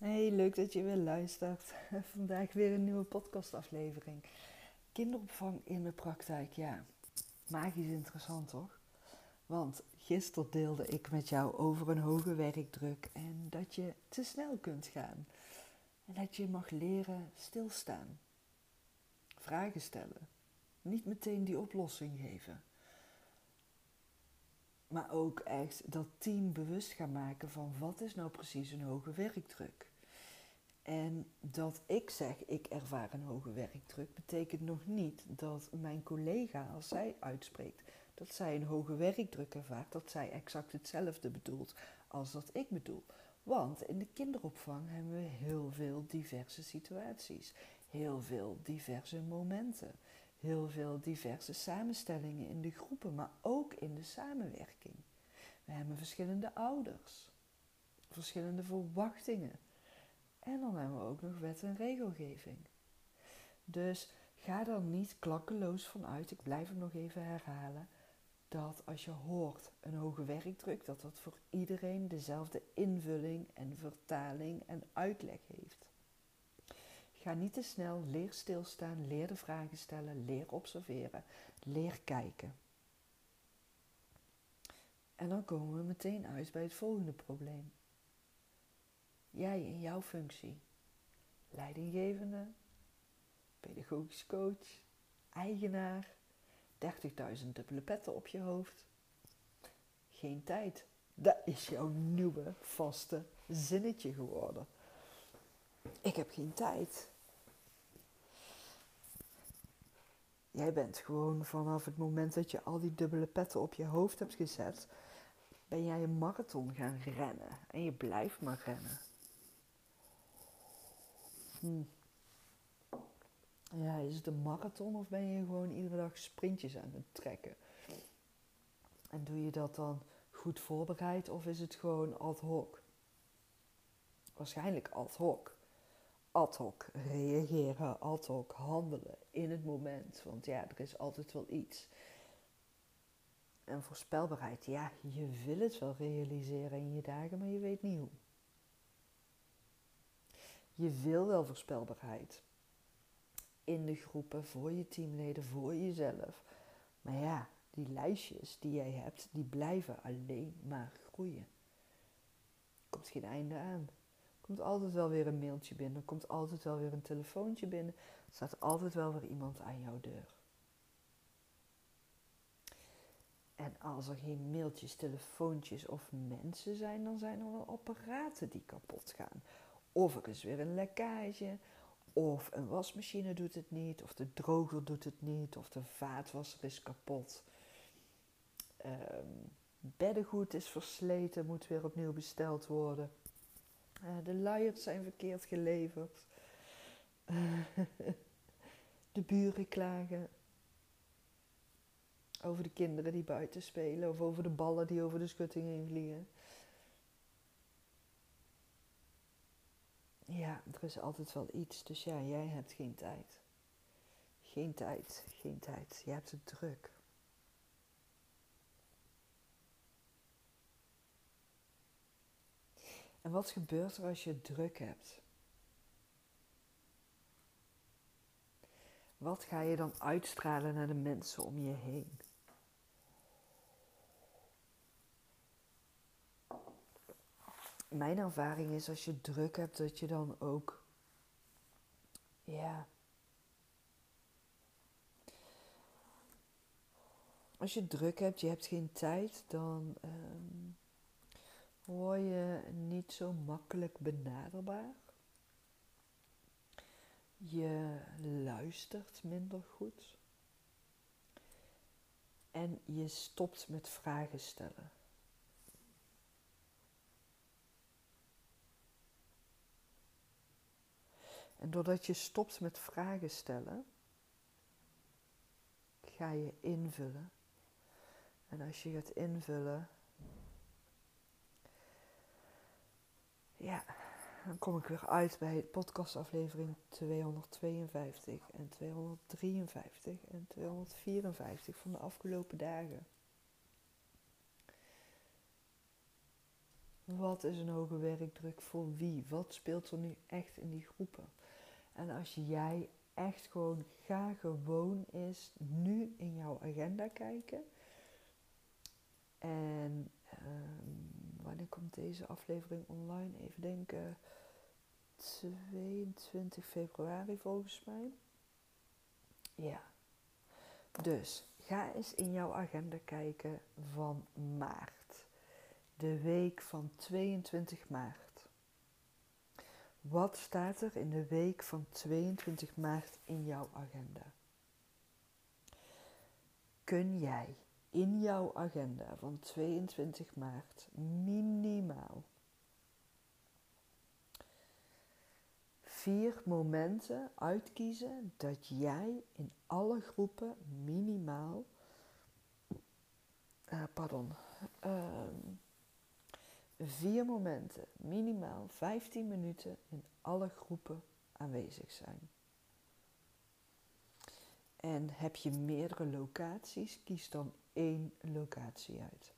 Hey, 0.00 0.30
leuk 0.30 0.56
dat 0.56 0.72
je 0.72 0.82
weer 0.82 0.96
luistert. 0.96 1.74
Vandaag 2.12 2.52
weer 2.52 2.72
een 2.72 2.84
nieuwe 2.84 3.02
podcastaflevering. 3.02 4.22
Kinderopvang 4.92 5.60
in 5.64 5.84
de 5.84 5.92
praktijk, 5.92 6.52
ja. 6.52 6.84
Magisch 7.46 7.86
interessant 7.86 8.48
toch? 8.48 8.80
Want 9.46 9.82
gisteren 9.96 10.50
deelde 10.50 10.86
ik 10.86 11.10
met 11.10 11.28
jou 11.28 11.56
over 11.56 11.88
een 11.88 11.98
hoge 11.98 12.34
werkdruk 12.34 13.10
en 13.12 13.46
dat 13.50 13.74
je 13.74 13.94
te 14.08 14.24
snel 14.24 14.56
kunt 14.56 14.86
gaan. 14.86 15.26
En 16.06 16.14
dat 16.14 16.36
je 16.36 16.48
mag 16.48 16.70
leren 16.70 17.30
stilstaan. 17.36 18.18
Vragen 19.36 19.80
stellen. 19.80 20.28
Niet 20.82 21.04
meteen 21.04 21.44
die 21.44 21.58
oplossing 21.58 22.20
geven. 22.20 22.62
Maar 24.90 25.12
ook 25.12 25.40
echt 25.40 25.92
dat 25.92 26.06
team 26.18 26.52
bewust 26.52 26.92
gaan 26.92 27.12
maken 27.12 27.50
van 27.50 27.72
wat 27.78 28.00
is 28.00 28.14
nou 28.14 28.30
precies 28.30 28.70
een 28.70 28.82
hoge 28.82 29.12
werkdruk. 29.12 29.86
En 30.82 31.26
dat 31.40 31.80
ik 31.86 32.10
zeg, 32.10 32.44
ik 32.46 32.66
ervaar 32.66 33.08
een 33.12 33.22
hoge 33.22 33.52
werkdruk, 33.52 34.14
betekent 34.14 34.60
nog 34.60 34.86
niet 34.86 35.24
dat 35.26 35.68
mijn 35.80 36.02
collega, 36.02 36.70
als 36.74 36.88
zij 36.88 37.16
uitspreekt 37.18 37.82
dat 38.14 38.34
zij 38.34 38.54
een 38.54 38.64
hoge 38.64 38.96
werkdruk 38.96 39.54
ervaart, 39.54 39.92
dat 39.92 40.10
zij 40.10 40.30
exact 40.30 40.72
hetzelfde 40.72 41.30
bedoelt 41.30 41.74
als 42.06 42.32
dat 42.32 42.50
ik 42.52 42.68
bedoel. 42.68 43.04
Want 43.42 43.82
in 43.82 43.98
de 43.98 44.06
kinderopvang 44.12 44.88
hebben 44.88 45.12
we 45.12 45.18
heel 45.18 45.70
veel 45.70 46.04
diverse 46.06 46.62
situaties, 46.62 47.54
heel 47.90 48.20
veel 48.20 48.58
diverse 48.62 49.20
momenten, 49.20 49.92
heel 50.40 50.68
veel 50.68 51.00
diverse 51.00 51.52
samenstellingen 51.52 52.48
in 52.48 52.60
de 52.60 52.70
groepen, 52.70 53.14
maar 53.14 53.30
ook 53.40 53.74
in 53.74 53.94
de 53.94 54.02
samenwerking. 54.02 54.94
We 55.64 55.72
hebben 55.72 55.96
verschillende 55.96 56.54
ouders, 56.54 57.30
verschillende 58.10 58.64
verwachtingen 58.64 59.58
en 60.40 60.60
dan 60.60 60.76
hebben 60.76 60.98
we 60.98 61.04
ook 61.04 61.22
nog 61.22 61.38
wet 61.38 61.62
en 61.62 61.76
regelgeving. 61.76 62.58
Dus 63.64 64.12
ga 64.36 64.66
er 64.66 64.80
niet 64.80 65.16
klakkeloos 65.18 65.88
van 65.88 66.06
uit, 66.06 66.30
ik 66.30 66.42
blijf 66.42 66.68
het 66.68 66.78
nog 66.78 66.94
even 66.94 67.24
herhalen, 67.24 67.88
dat 68.48 68.82
als 68.84 69.04
je 69.04 69.10
hoort 69.10 69.70
een 69.80 69.94
hoge 69.94 70.24
werkdruk, 70.24 70.84
dat 70.84 71.00
dat 71.00 71.18
voor 71.18 71.38
iedereen 71.50 72.08
dezelfde 72.08 72.62
invulling 72.74 73.48
en 73.54 73.76
vertaling 73.76 74.62
en 74.66 74.82
uitleg 74.92 75.38
heeft. 75.46 75.89
Ga 77.20 77.34
niet 77.34 77.52
te 77.52 77.62
snel, 77.62 78.04
leer 78.10 78.32
stilstaan, 78.32 79.06
leer 79.06 79.26
de 79.26 79.36
vragen 79.36 79.76
stellen, 79.76 80.24
leer 80.24 80.44
observeren, 80.48 81.24
leer 81.62 82.00
kijken. 82.04 82.54
En 85.14 85.28
dan 85.28 85.44
komen 85.44 85.76
we 85.76 85.82
meteen 85.82 86.26
uit 86.26 86.52
bij 86.52 86.62
het 86.62 86.74
volgende 86.74 87.12
probleem. 87.12 87.72
Jij 89.30 89.60
in 89.60 89.80
jouw 89.80 90.02
functie. 90.02 90.58
Leidinggevende, 91.50 92.46
pedagogisch 93.60 94.26
coach, 94.26 94.80
eigenaar, 95.32 96.08
30.000 96.78 97.46
dubbele 97.52 97.80
petten 97.80 98.14
op 98.14 98.26
je 98.26 98.38
hoofd. 98.38 98.84
Geen 100.10 100.42
tijd. 100.42 100.84
Dat 101.14 101.36
is 101.44 101.66
jouw 101.66 101.88
nieuwe 101.88 102.54
vaste 102.60 103.24
zinnetje 103.48 104.12
geworden. 104.12 104.66
Ik 106.00 106.16
heb 106.16 106.30
geen 106.30 106.54
tijd. 106.54 107.08
Jij 110.50 110.72
bent 110.72 110.98
gewoon 110.98 111.44
vanaf 111.44 111.84
het 111.84 111.96
moment 111.96 112.34
dat 112.34 112.50
je 112.50 112.62
al 112.62 112.80
die 112.80 112.94
dubbele 112.94 113.26
petten 113.26 113.60
op 113.60 113.74
je 113.74 113.86
hoofd 113.86 114.18
hebt 114.18 114.34
gezet, 114.34 114.88
ben 115.68 115.84
jij 115.84 116.02
een 116.02 116.18
marathon 116.18 116.74
gaan 116.74 117.00
rennen. 117.04 117.58
En 117.70 117.82
je 117.82 117.92
blijft 117.92 118.40
maar 118.40 118.62
rennen. 118.64 118.98
Hm. 121.60 121.82
Ja, 123.72 123.96
is 123.96 124.14
het 124.14 124.26
een 124.26 124.42
marathon 124.42 124.96
of 124.96 125.08
ben 125.08 125.28
je 125.28 125.38
gewoon 125.38 125.70
iedere 125.70 125.96
dag 125.96 126.18
sprintjes 126.18 126.76
aan 126.76 126.92
het 126.92 127.04
trekken? 127.12 127.56
En 129.10 129.24
doe 129.24 129.44
je 129.44 129.50
dat 129.50 129.74
dan 129.74 130.02
goed 130.30 130.60
voorbereid 130.60 131.28
of 131.28 131.46
is 131.46 131.60
het 131.60 131.74
gewoon 131.74 132.18
ad 132.18 132.40
hoc? 132.40 132.82
Waarschijnlijk 134.36 134.88
ad 134.88 135.16
hoc. 135.16 135.58
Ad 136.32 136.56
hoc 136.56 136.86
reageren, 136.92 138.00
ad 138.00 138.26
hoc 138.26 138.52
handelen 138.52 139.16
in 139.30 139.50
het 139.50 139.64
moment. 139.64 140.22
Want 140.24 140.46
ja, 140.46 140.68
er 140.68 140.80
is 140.80 140.98
altijd 140.98 141.32
wel 141.32 141.46
iets. 141.48 141.88
En 143.64 143.82
voorspelbaarheid, 143.82 144.64
ja, 144.64 144.92
je 145.00 145.28
wil 145.44 145.58
het 145.58 145.78
wel 145.78 145.94
realiseren 145.98 146.78
in 146.78 146.94
je 146.94 147.02
dagen, 147.02 147.38
maar 147.38 147.48
je 147.48 147.58
weet 147.58 147.82
niet 147.82 147.98
hoe. 147.98 148.08
Je 150.74 150.90
wil 150.90 151.26
wel 151.26 151.44
voorspelbaarheid. 151.44 152.42
in 153.64 153.86
de 153.86 153.94
groepen, 153.94 154.44
voor 154.44 154.72
je 154.72 154.88
teamleden, 154.88 155.44
voor 155.44 155.74
jezelf. 155.76 156.42
Maar 157.02 157.14
ja, 157.14 157.48
die 157.70 157.88
lijstjes 157.88 158.58
die 158.58 158.72
jij 158.72 158.90
hebt, 158.90 159.28
die 159.32 159.44
blijven 159.44 160.02
alleen 160.02 160.54
maar 160.62 160.92
groeien. 161.12 161.46
Er 162.82 162.88
komt 162.90 163.08
geen 163.08 163.24
einde 163.24 163.54
aan. 163.54 163.88
Komt 164.50 164.62
altijd 164.62 164.92
wel 164.92 165.08
weer 165.08 165.26
een 165.26 165.38
mailtje 165.38 165.74
binnen, 165.74 165.96
er 165.96 166.06
komt 166.06 166.28
altijd 166.28 166.62
wel 166.62 166.78
weer 166.78 166.92
een 166.92 167.02
telefoontje 167.02 167.66
binnen. 167.66 167.94
Er 168.26 168.34
staat 168.34 168.60
altijd 168.60 168.94
wel 168.94 169.12
weer 169.12 169.24
iemand 169.24 169.60
aan 169.60 169.80
jouw 169.80 170.00
deur. 170.00 170.34
En 173.56 173.80
als 173.80 174.08
er 174.08 174.16
geen 174.16 174.50
mailtjes, 174.50 174.94
telefoontjes 174.94 175.86
of 175.86 176.12
mensen 176.28 176.76
zijn, 176.76 177.04
dan 177.04 177.18
zijn 177.18 177.40
er 177.40 177.52
wel 177.52 177.66
apparaten 177.66 178.48
die 178.48 178.62
kapot 178.66 179.14
gaan. 179.16 179.42
Of 179.92 180.16
er 180.16 180.28
is 180.28 180.42
weer 180.42 180.60
een 180.60 180.74
lekkage, 180.74 181.56
of 182.12 182.48
een 182.52 182.68
wasmachine 182.68 183.34
doet 183.34 183.54
het 183.54 183.70
niet, 183.70 184.02
of 184.02 184.14
de 184.14 184.32
droger 184.32 184.84
doet 184.84 185.04
het 185.04 185.22
niet, 185.22 185.56
of 185.56 185.68
de 185.68 185.84
vaatwasser 185.84 186.64
is 186.64 186.82
kapot. 186.82 187.42
Um, 188.86 189.50
beddengoed 189.80 190.54
is 190.54 190.68
versleten, 190.68 191.46
moet 191.46 191.66
weer 191.66 191.84
opnieuw 191.84 192.12
besteld 192.12 192.66
worden. 192.66 193.10
Uh, 194.04 194.24
de 194.24 194.34
luiers 194.34 194.82
zijn 194.82 195.02
verkeerd 195.02 195.44
geleverd. 195.44 196.26
de 199.12 199.20
buren 199.20 199.68
klagen 199.68 200.28
over 202.42 202.62
de 202.62 202.70
kinderen 202.70 203.12
die 203.12 203.22
buiten 203.22 203.62
spelen 203.62 204.08
of 204.08 204.20
over 204.20 204.42
de 204.42 204.48
ballen 204.48 204.86
die 204.86 205.02
over 205.02 205.18
de 205.18 205.26
schutting 205.26 205.66
heen 205.66 205.86
vliegen. 205.86 206.28
Ja, 210.24 210.62
er 210.72 210.84
is 210.84 210.98
altijd 210.98 211.32
wel 211.32 211.48
iets. 211.52 211.84
Dus 211.84 212.04
ja, 212.04 212.22
jij 212.22 212.46
hebt 212.46 212.72
geen 212.72 212.94
tijd. 212.94 213.38
Geen 214.42 214.74
tijd, 214.74 215.24
geen 215.30 215.58
tijd. 215.58 216.02
Je 216.04 216.10
hebt 216.10 216.30
het 216.30 216.46
druk. 216.46 216.90
En 223.22 223.30
wat 223.30 223.50
gebeurt 223.50 223.96
er 223.96 224.04
als 224.04 224.24
je 224.24 224.40
druk 224.40 224.78
hebt? 224.78 225.20
Wat 229.18 229.44
ga 229.44 229.60
je 229.60 229.76
dan 229.76 229.92
uitstralen 229.98 230.74
naar 230.74 230.86
de 230.86 230.94
mensen 230.94 231.44
om 231.44 231.58
je 231.58 231.74
heen? 231.74 232.18
mijn 237.90 238.18
ervaring 238.18 238.70
is 238.70 238.88
als 238.88 239.04
je 239.04 239.20
druk 239.20 239.56
hebt, 239.56 239.76
dat 239.76 239.98
je 239.98 240.06
dan 240.06 240.36
ook, 240.38 240.84
ja, 242.44 242.86
als 247.56 247.74
je 247.74 247.86
druk 247.86 248.18
hebt, 248.18 248.40
je 248.40 248.48
hebt 248.48 248.66
geen 248.66 248.92
tijd, 248.92 249.44
dan 249.46 249.94
um, 250.04 250.76
word 251.90 252.20
je 252.20 252.60
niet 252.72 253.12
zo 253.12 253.32
makkelijk 253.32 253.98
benaderbaar. 253.98 254.94
Je 257.36 258.00
luistert 258.44 259.22
minder 259.22 259.62
goed. 259.62 260.18
En 262.50 262.80
je 262.84 263.08
stopt 263.08 263.68
met 263.68 263.88
vragen 263.88 264.40
stellen. 264.40 264.90
En 271.56 271.70
doordat 271.70 272.06
je 272.06 272.12
stopt 272.12 272.60
met 272.60 272.78
vragen 272.78 273.30
stellen, 273.30 273.84
ga 276.04 276.30
je 276.30 276.52
invullen. 276.60 277.30
En 278.48 278.60
als 278.60 278.82
je 278.82 278.90
gaat 278.92 279.10
invullen, 279.10 279.88
ja, 283.70 283.84
dan 284.46 284.58
kom 284.58 284.76
ik 284.76 284.86
weer 284.86 285.06
uit 285.06 285.36
bij 285.38 285.62
podcastaflevering 285.62 286.74
252 286.88 288.50
en 288.50 288.68
253 288.68 290.24
en 290.30 290.46
254 290.48 291.76
van 291.76 291.92
de 291.92 291.98
afgelopen 291.98 292.58
dagen. 292.58 293.06
Wat 297.04 297.44
is 297.44 297.58
een 297.58 297.68
hoge 297.68 297.98
werkdruk 297.98 298.62
voor 298.62 298.96
wie? 298.96 299.26
Wat 299.28 299.54
speelt 299.54 299.90
er 299.90 299.98
nu 299.98 300.16
echt 300.26 300.58
in 300.58 300.70
die 300.70 300.86
groepen? 300.86 301.32
En 301.92 302.10
als 302.10 302.34
jij 302.34 302.88
echt 303.14 303.46
gewoon 303.46 303.84
ga 304.04 304.34
gewoon 304.34 305.04
is 305.10 305.52
nu 305.58 306.14
in 306.16 306.34
jouw 306.34 306.58
agenda 306.62 307.08
kijken. 307.08 307.64
En 309.38 310.10
um, 310.42 311.09
wanneer 311.50 311.68
komt 311.68 311.94
deze 311.94 312.26
aflevering 312.26 312.84
online? 312.88 313.38
Even 313.38 313.60
denken. 313.60 314.18
22 315.16 316.66
februari 316.66 317.38
volgens 317.38 317.82
mij. 317.86 318.12
Ja. 319.54 319.82
Dus 321.02 321.44
ga 321.58 321.92
eens 321.92 322.14
in 322.14 322.32
jouw 322.32 322.52
agenda 322.52 322.96
kijken 323.04 323.60
van 323.92 324.26
maart. 324.56 325.26
De 325.94 326.20
week 326.20 326.60
van 326.60 326.90
22 326.96 327.88
maart. 327.88 328.48
Wat 330.00 330.36
staat 330.36 330.80
er 330.80 330.96
in 330.96 331.10
de 331.10 331.26
week 331.26 331.62
van 331.62 331.86
22 331.90 332.76
maart 332.76 333.18
in 333.24 333.44
jouw 333.44 333.70
agenda? 333.72 334.32
Kun 336.84 337.18
jij 337.18 337.56
in 337.90 338.20
jouw 338.20 338.54
agenda 338.54 339.16
van 339.16 339.38
22 339.40 340.34
maart 340.34 340.88
minimaal 341.24 342.22
vier 346.00 346.42
momenten 346.44 347.30
uitkiezen 347.34 348.32
dat 348.36 348.66
jij 348.66 349.22
in 349.32 349.52
alle 349.66 350.00
groepen 350.00 350.56
minimaal, 350.84 351.64
uh, 353.72 353.82
pardon, 353.92 354.32
uh, 354.86 355.04
vier 356.78 357.24
momenten, 357.24 357.84
minimaal 357.96 358.66
15 358.68 359.28
minuten 359.28 359.76
in 359.88 360.02
alle 360.20 360.48
groepen 360.48 361.02
aanwezig 361.32 361.90
zijn. 361.90 362.28
En 364.76 365.10
heb 365.10 365.36
je 365.36 365.50
meerdere 365.50 366.06
locaties, 366.06 367.00
kies 367.04 367.30
dan 367.30 367.52
één 367.72 368.12
locatie 368.20 369.00
uit. 369.00 369.32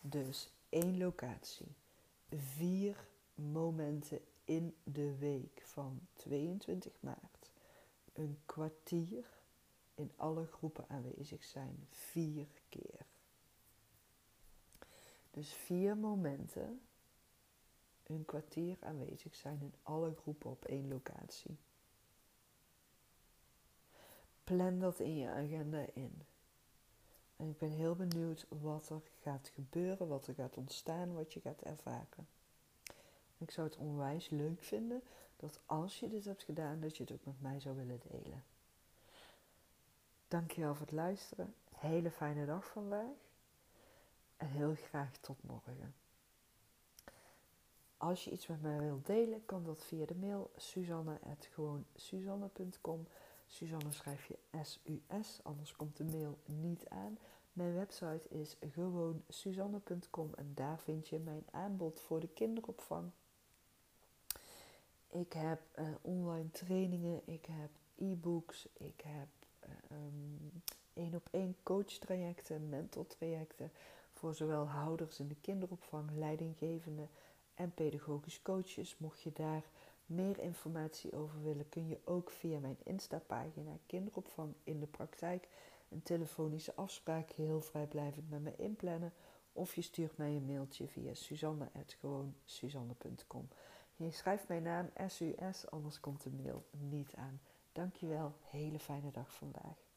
Dus 0.00 0.50
één 0.68 0.98
locatie, 0.98 1.74
vier 2.28 3.06
momenten 3.34 4.20
in 4.44 4.74
de 4.84 5.16
week 5.18 5.62
van 5.64 6.00
22 6.12 6.92
maart, 7.00 7.50
een 8.12 8.38
kwartier 8.46 9.24
in 9.94 10.10
alle 10.16 10.46
groepen 10.46 10.84
aanwezig 10.88 11.44
zijn, 11.44 11.86
vier 11.90 12.46
keer. 12.68 13.06
Dus 15.30 15.52
vier 15.52 15.96
momenten 15.96 16.80
een 18.06 18.24
kwartier 18.24 18.76
aanwezig 18.80 19.34
zijn 19.34 19.60
in 19.60 19.74
alle 19.82 20.14
groepen 20.14 20.50
op 20.50 20.64
één 20.64 20.88
locatie. 20.88 21.56
Plan 24.44 24.78
dat 24.78 25.00
in 25.00 25.16
je 25.16 25.28
agenda 25.28 25.86
in. 25.94 26.22
En 27.38 27.48
ik 27.48 27.58
ben 27.58 27.70
heel 27.70 27.94
benieuwd 27.94 28.46
wat 28.48 28.88
er 28.88 29.00
gaat 29.22 29.50
gebeuren, 29.54 30.08
wat 30.08 30.26
er 30.26 30.34
gaat 30.34 30.56
ontstaan, 30.56 31.14
wat 31.14 31.32
je 31.32 31.40
gaat 31.40 31.60
ervaren. 31.60 32.28
Ik 33.38 33.50
zou 33.50 33.66
het 33.66 33.76
onwijs 33.76 34.28
leuk 34.28 34.62
vinden 34.62 35.02
dat 35.36 35.60
als 35.66 36.00
je 36.00 36.08
dit 36.08 36.24
hebt 36.24 36.42
gedaan, 36.42 36.80
dat 36.80 36.96
je 36.96 37.02
het 37.02 37.12
ook 37.12 37.24
met 37.24 37.40
mij 37.40 37.60
zou 37.60 37.76
willen 37.76 38.00
delen. 38.10 38.44
Dankjewel 40.28 40.74
voor 40.74 40.86
het 40.86 40.94
luisteren. 40.94 41.54
Hele 41.74 42.10
fijne 42.10 42.46
dag 42.46 42.66
vandaag. 42.66 43.16
En 44.36 44.48
heel 44.48 44.74
graag 44.74 45.16
tot 45.16 45.42
morgen. 45.42 45.94
Als 47.96 48.24
je 48.24 48.30
iets 48.30 48.46
met 48.46 48.62
mij 48.62 48.78
wilt 48.78 49.06
delen, 49.06 49.44
kan 49.44 49.64
dat 49.64 49.84
via 49.84 50.06
de 50.06 50.14
mail 50.14 50.50
suzanne.gewoonsuzanne.com. 50.56 53.06
Suzanne 53.48 53.92
schrijf 53.92 54.26
je 54.26 54.38
S-U-S, 54.62 55.40
anders 55.42 55.72
komt 55.72 55.96
de 55.96 56.04
mail 56.04 56.38
niet 56.44 56.88
aan. 56.88 57.18
Mijn 57.52 57.74
website 57.74 58.28
is 58.28 58.56
gewoonsuzanne.com 58.70 60.30
en 60.34 60.52
daar 60.54 60.78
vind 60.78 61.08
je 61.08 61.18
mijn 61.18 61.44
aanbod 61.50 62.00
voor 62.00 62.20
de 62.20 62.28
kinderopvang. 62.28 63.10
Ik 65.08 65.32
heb 65.32 65.60
uh, 65.78 65.88
online 66.00 66.50
trainingen, 66.50 67.22
ik 67.24 67.46
heb 67.46 67.70
e-books, 67.94 68.68
ik 68.72 69.00
heb 69.00 69.28
één 70.94 71.14
op 71.14 71.28
één 71.30 71.56
coach 71.62 71.92
trajecten, 71.92 72.68
mentor 72.68 73.06
trajecten 73.06 73.70
voor 74.12 74.34
zowel 74.34 74.68
houders 74.68 75.20
in 75.20 75.28
de 75.28 75.40
kinderopvang, 75.40 76.10
leidinggevende 76.10 77.06
en 77.54 77.74
pedagogisch 77.74 78.42
coaches. 78.42 78.98
Mocht 78.98 79.22
je 79.22 79.32
daar 79.32 79.62
meer 80.08 80.38
informatie 80.38 81.12
over 81.12 81.42
willen, 81.42 81.68
kun 81.68 81.88
je 81.88 81.98
ook 82.04 82.30
via 82.30 82.58
mijn 82.58 82.78
Insta-pagina 82.82 83.78
Kinderopvang 83.86 84.54
in 84.64 84.80
de 84.80 84.86
Praktijk 84.86 85.48
een 85.88 86.02
telefonische 86.02 86.74
afspraak 86.74 87.30
heel 87.30 87.60
vrijblijvend 87.60 88.30
met 88.30 88.42
me 88.42 88.56
inplannen. 88.56 89.12
Of 89.52 89.74
je 89.74 89.82
stuurt 89.82 90.16
mij 90.16 90.36
een 90.36 90.46
mailtje 90.46 90.88
via 90.88 91.14
suzanne.gewoonsuzanne.com. 91.14 93.48
Je 93.96 94.10
schrijft 94.10 94.48
mijn 94.48 94.62
naam 94.62 94.90
SUS, 95.06 95.70
anders 95.70 96.00
komt 96.00 96.22
de 96.22 96.30
mail 96.30 96.64
niet 96.70 97.14
aan. 97.14 97.40
Dankjewel, 97.72 98.34
hele 98.50 98.78
fijne 98.78 99.10
dag 99.10 99.34
vandaag. 99.34 99.87